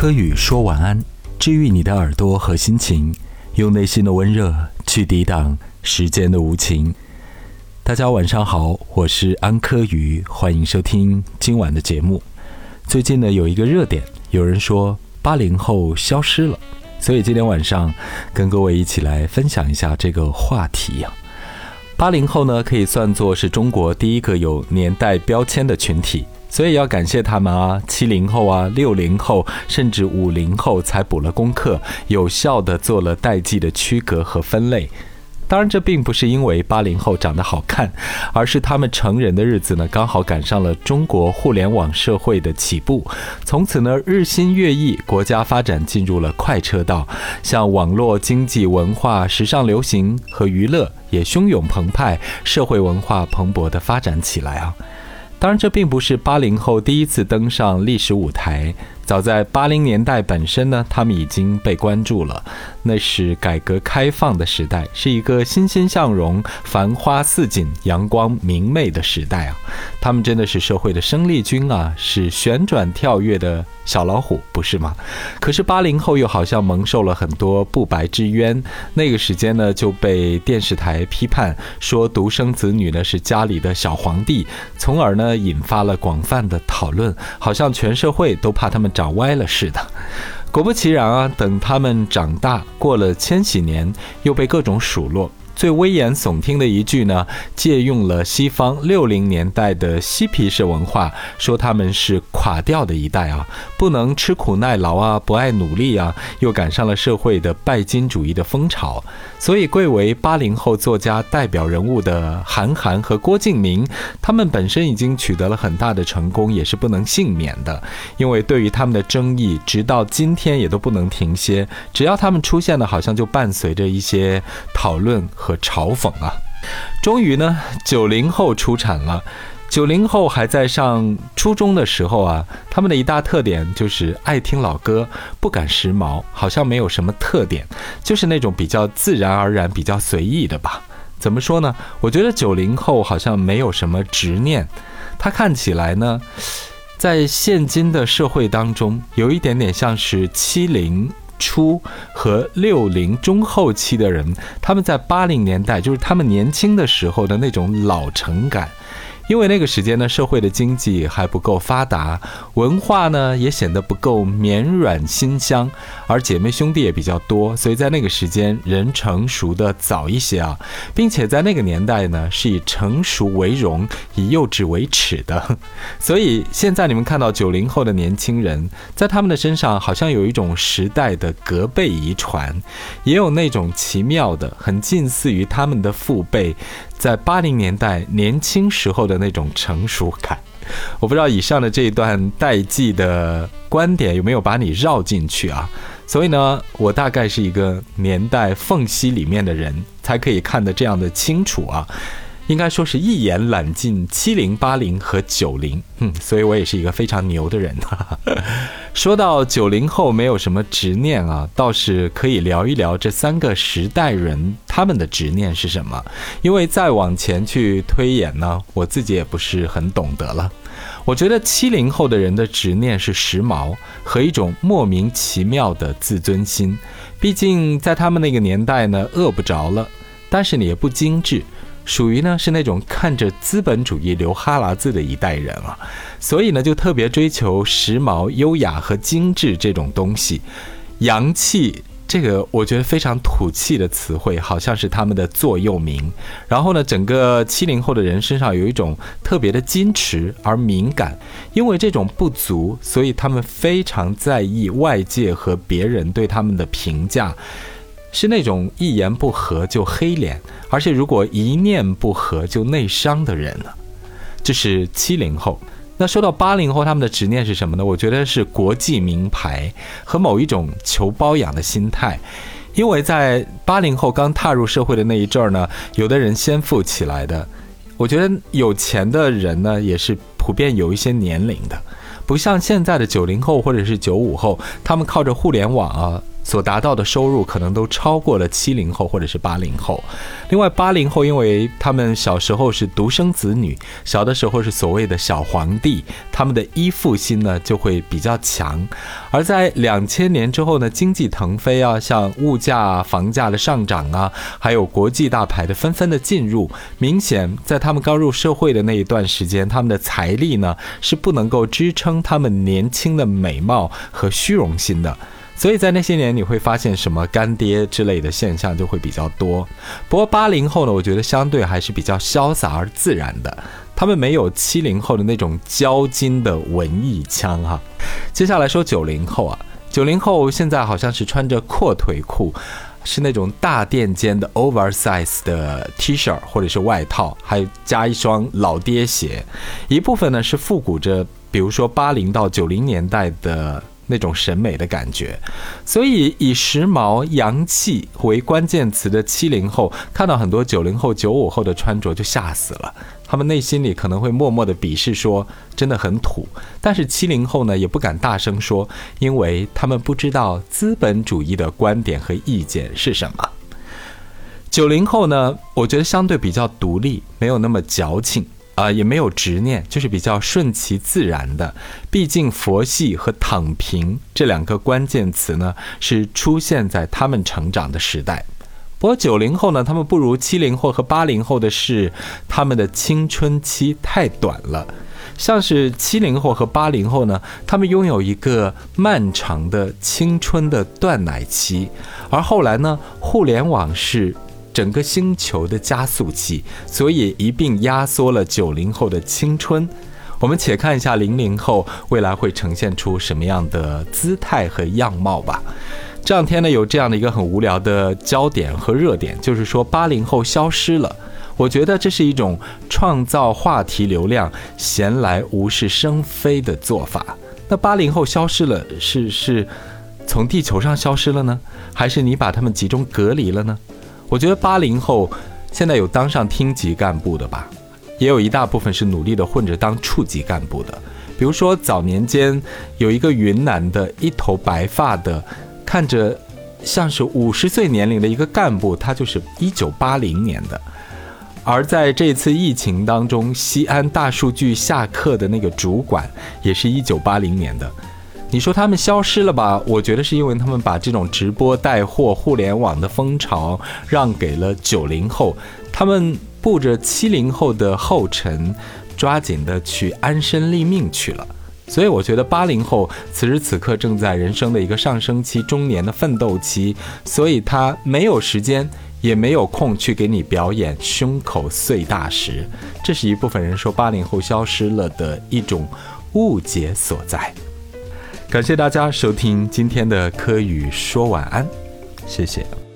[0.00, 1.02] 柯宇说晚安，
[1.40, 3.12] 治愈你的耳朵和心情，
[3.56, 4.54] 用内心的温热
[4.86, 6.94] 去抵挡时间的无情。
[7.82, 12.22] 大家晚上好，我是安柯宇，欢迎收听今晚的节目。
[12.86, 16.56] 最近呢，有一个热点，有人说八零后消失了，
[17.00, 17.92] 所以今天晚上
[18.32, 21.12] 跟各位一起来分享一下这个话题呀。
[21.96, 26.24] 八零后呢，可以算作是中国第一个有年代标签的群体。
[26.48, 34.88] 所以要感谢他们啊，七零后啊，六零后，甚至五零后才补了功课，有效的做了代际的区隔和分类。
[35.46, 37.90] 当然，这并不是因为八零后长得好看，
[38.34, 43.02] 而是他们成人的日子呢，刚好赶上了中国互联网社会的起步。
[43.46, 47.08] 从此呢，日新月异，国家发展进入了快车道，
[47.42, 54.74] 像网络经济、文化、时尚流行和娱乐也汹涌澎湃，社会文化蓬勃的发展起来啊。
[55.40, 58.74] 当然，这并不是八零后第一次登上历史舞台。
[59.08, 62.44] 早在八零年代本身呢，他们已经被关注了。
[62.82, 69.56] 那是改革开放的时代，是一个欣欣向荣、繁花似锦、阳光明媚的时代啊！
[69.98, 74.94] 他们真的是社会的生力军啊，是旋转跳跃的小老虎，不是吗？
[75.40, 78.62] 可是八零后又好像蒙受了很多不白之冤。
[78.92, 88.90] 那个时间呢，就被电视台批判说独生子女呢是家里的小皇帝，从而呢引发了广泛的讨论，好像全社会都怕他们。
[88.98, 89.80] 长歪了似的，
[90.50, 91.30] 果不其然啊！
[91.36, 93.92] 等他们长大，过了千禧年，
[94.24, 95.30] 又被各种数落。
[95.58, 103.44] 最危言耸听的一句呢，借用了西方六零年代的嬉皮士文化，说他们是垮掉的一代啊，
[103.76, 109.02] 不能吃苦耐劳啊，不爱努力啊，又赶上了社会的拜金主义的风潮。
[109.40, 113.84] 所以，贵为八零后作家代表人物的韩寒和郭敬明，
[114.22, 117.82] 他们本身已经取得了很大的成功，也是不能幸免的。
[118.16, 121.66] 因为对于他们的争议，直到今天也都不能停歇。
[121.92, 124.40] 只要他们出现了，好像就伴随着一些
[124.72, 125.28] 讨论。
[125.48, 126.30] 和嘲讽啊！
[127.02, 129.22] 终于呢，九零后出产了。
[129.70, 135.08] 九零后还在上初中的时候啊，他们的一大特点就是爱听老歌，
[135.40, 137.66] 不赶时髦，好像没有什么特点，
[138.04, 140.82] 就是那种比较自然而然、比较随意的吧。
[141.18, 141.74] 怎么说呢？
[142.00, 144.68] 我觉得九零后好像没有什么执念，
[145.18, 146.20] 他看起来呢，
[146.98, 151.10] 在现今的社会当中，有一点点像是七零。
[151.38, 151.80] 初
[152.12, 158.68] 和六零中后期的人，他们在八零年代，就是他们年轻的时候的那种老成感。
[159.28, 162.20] 因为那个时间呢，社会的经济还不够发达，
[162.54, 165.70] 文化呢也显得不够绵软馨香，
[166.06, 170.58] 而姐妹兄弟也比较多，所以在那个时间人成熟的早一些啊，
[170.94, 175.58] 并且在那个年代呢是以成熟为荣，以幼稚为耻的。
[176.00, 182.54] 所以现在你们看到九零后的年轻人，在他们的身上好像有一种时代的隔辈遗传，
[183.04, 186.56] 也有那种奇妙的、很近似于他们的父辈。
[186.98, 190.36] 在八零年代年轻时候的那种成熟感，
[190.98, 195.70] 我不知道以上的这一段代际的观点有没有把你绕进去啊？
[196.06, 201.86] 所以呢，我大概是一个年代缝隙里面的人，才可以看得这样的清楚啊。
[202.48, 207.76] 应该说是一眼揽尽七零八零和九零，嗯，所以我也是一个非常牛的人。
[208.94, 216.04] 说到九零后没有什么执念啊，倒是可以聊一聊这三个时代人他们的执念是什么。
[216.42, 220.50] 因为再往前去推演呢，我自己也不是很懂得了。
[221.04, 226.76] 我觉得七零后的人的执念是时髦和一种莫名其妙的自尊心。
[227.20, 229.86] 毕竟在他们那个年代呢，饿不着了，
[230.30, 231.42] 但是你也不精致。
[231.88, 235.76] 属于呢是那种看着资本主义流哈喇子的一代人啊，
[236.20, 240.42] 所以呢就特别追求时髦、优雅和精致这种东西。
[240.98, 246.12] 洋气这个我觉得非常土气的词汇，好像是他们的座右铭。
[246.46, 248.94] 然后呢，整个七零后的人身上有一种
[249.24, 251.18] 特别的矜持而敏感，
[251.54, 257.34] 因为这种不足，所以他们非常在意外界和别人对他们的评价。
[258.10, 260.40] 是那种一言不合就黑脸，
[260.70, 263.66] 而且如果一念不合就内伤的人呢？
[264.42, 265.58] 这是七零后。
[265.96, 267.84] 那说到八零后，他们的执念是什么呢？
[267.84, 269.72] 我觉得是国际名牌
[270.04, 272.18] 和某一种求包养的心态。
[272.74, 277.46] 因为在八零后刚踏入社会的那一阵儿呢，有的人先富起来的。
[277.96, 281.76] 我觉得有钱的人呢，也是普遍有一些年龄的，
[282.24, 286.22] 不像现在的九零后或者是九五后，他们靠着互联网啊。
[286.42, 290.02] 所达到的收入可能都超过了七零后或者是八零后。
[290.50, 296.02] 另外，八零后因为他们小时候是独生子女，小的时候是所谓的小皇帝，
[296.32, 298.88] 他们的依附心呢就会比较强。
[299.30, 315.16] 而在两千年之后呢，经济腾飞啊，像物价、房价的上涨啊，还有国际大牌的纷纷的进入，明显在他们刚入社会的那一段时间，他们的财力呢是不能够支撑他们年轻的美貌和虚荣心的。
[315.58, 319.66] 所以在那些年，你会发现什么干爹之类的现象就会比较多。
[320.08, 323.58] 不过八零后呢，我觉得相对还是比较潇洒而自然的，
[323.96, 327.80] 他们没有七零后的那种交金的文艺腔哈。
[328.32, 329.58] 接下来说九零后啊，
[329.90, 332.54] 九零后现在好像是穿着阔腿裤，
[333.02, 339.44] 是那种大垫肩的 oversize 的 T 恤或者是外套，还加一双老爹鞋。
[339.88, 343.82] 一部分呢是复古着，比如说八零到九零年代的。
[344.08, 345.38] 那种审美的感觉，
[345.84, 352.92] 所以以时髦、洋气为关键词的七零后，看到很多九零后、九五后的穿着就吓死了。
[353.24, 355.46] 他们内心里可能会默默的鄙视，说
[355.76, 356.48] 真的很土。
[356.80, 358.88] 但是七零后呢，也不敢大声说，
[359.18, 363.48] 因为他们不知道资本主义的观点和意见是什么。
[364.70, 368.46] 九零后呢，我觉得相对比较独立，没有那么矫情。
[368.78, 371.74] 啊，也没有执念，就是比较顺其自然的。
[372.12, 378.44] 毕竟佛系和躺平这两个关键词呢，是出现在他们成长的时代。
[379.00, 382.12] 不过九零后呢，他们不如七零后和八零后的是，
[382.46, 384.86] 他们的青春期太短了。
[385.36, 391.88] 像是七零后和八零后呢，他们拥有一个漫长的青春的断奶期，
[392.30, 394.36] 而后来呢，互联网是。
[394.78, 399.88] 整个星球的加速器，所以一并压缩了九零后的青春。
[400.38, 405.60] 我们且看一下零零后未来会呈现出什么样的姿态和样貌吧。
[406.22, 411.16] 这两天呢，有这样的一个很无聊的焦点和热点，就是说八零后消失了。
[411.56, 412.56] 我觉得这是一种
[412.88, 417.36] 创造话题流量、闲来无事生非的做法。
[417.68, 419.66] 那八零后消失了，是是
[420.24, 421.58] 从地球上消失了呢，
[421.92, 423.76] 还是你把他们集中隔离了呢？
[424.28, 425.30] 我觉得八零后
[425.72, 427.68] 现在有当上厅级干部的吧，
[428.18, 430.96] 也有一大部分是努力的混着当处级干部的。
[431.38, 432.60] 比如说早年间
[432.96, 435.42] 有一个云南的一头白发的，
[435.86, 436.38] 看着
[436.82, 440.80] 像是五十岁年龄的一个干部，他就是一九八零年的。
[441.64, 446.28] 而在这次疫情当中，西安大数据下课的那个主管，
[446.62, 447.90] 也是一九八零年的。
[448.50, 449.78] 你说他们消失了吧？
[449.86, 453.78] 我觉得是因为他们把这种直播带货、互联网的风潮
[454.08, 455.54] 让给了九零后，
[455.92, 458.74] 他们步着七零后的后尘，
[459.18, 461.46] 抓紧的去安身立命去了。
[461.86, 466.96] 所以我觉得八零后此时此刻正在人生的一个上升期、中年的奋斗期，
[467.26, 468.88] 所以他没有时间，
[469.20, 472.66] 也没有空去给你表演胸口碎大石。
[473.04, 475.86] 这是一部分人说八零后消失了的一种
[476.32, 477.52] 误解所在。
[478.50, 481.66] 感谢大家收听今天的科语说晚安，
[482.26, 482.87] 谢谢。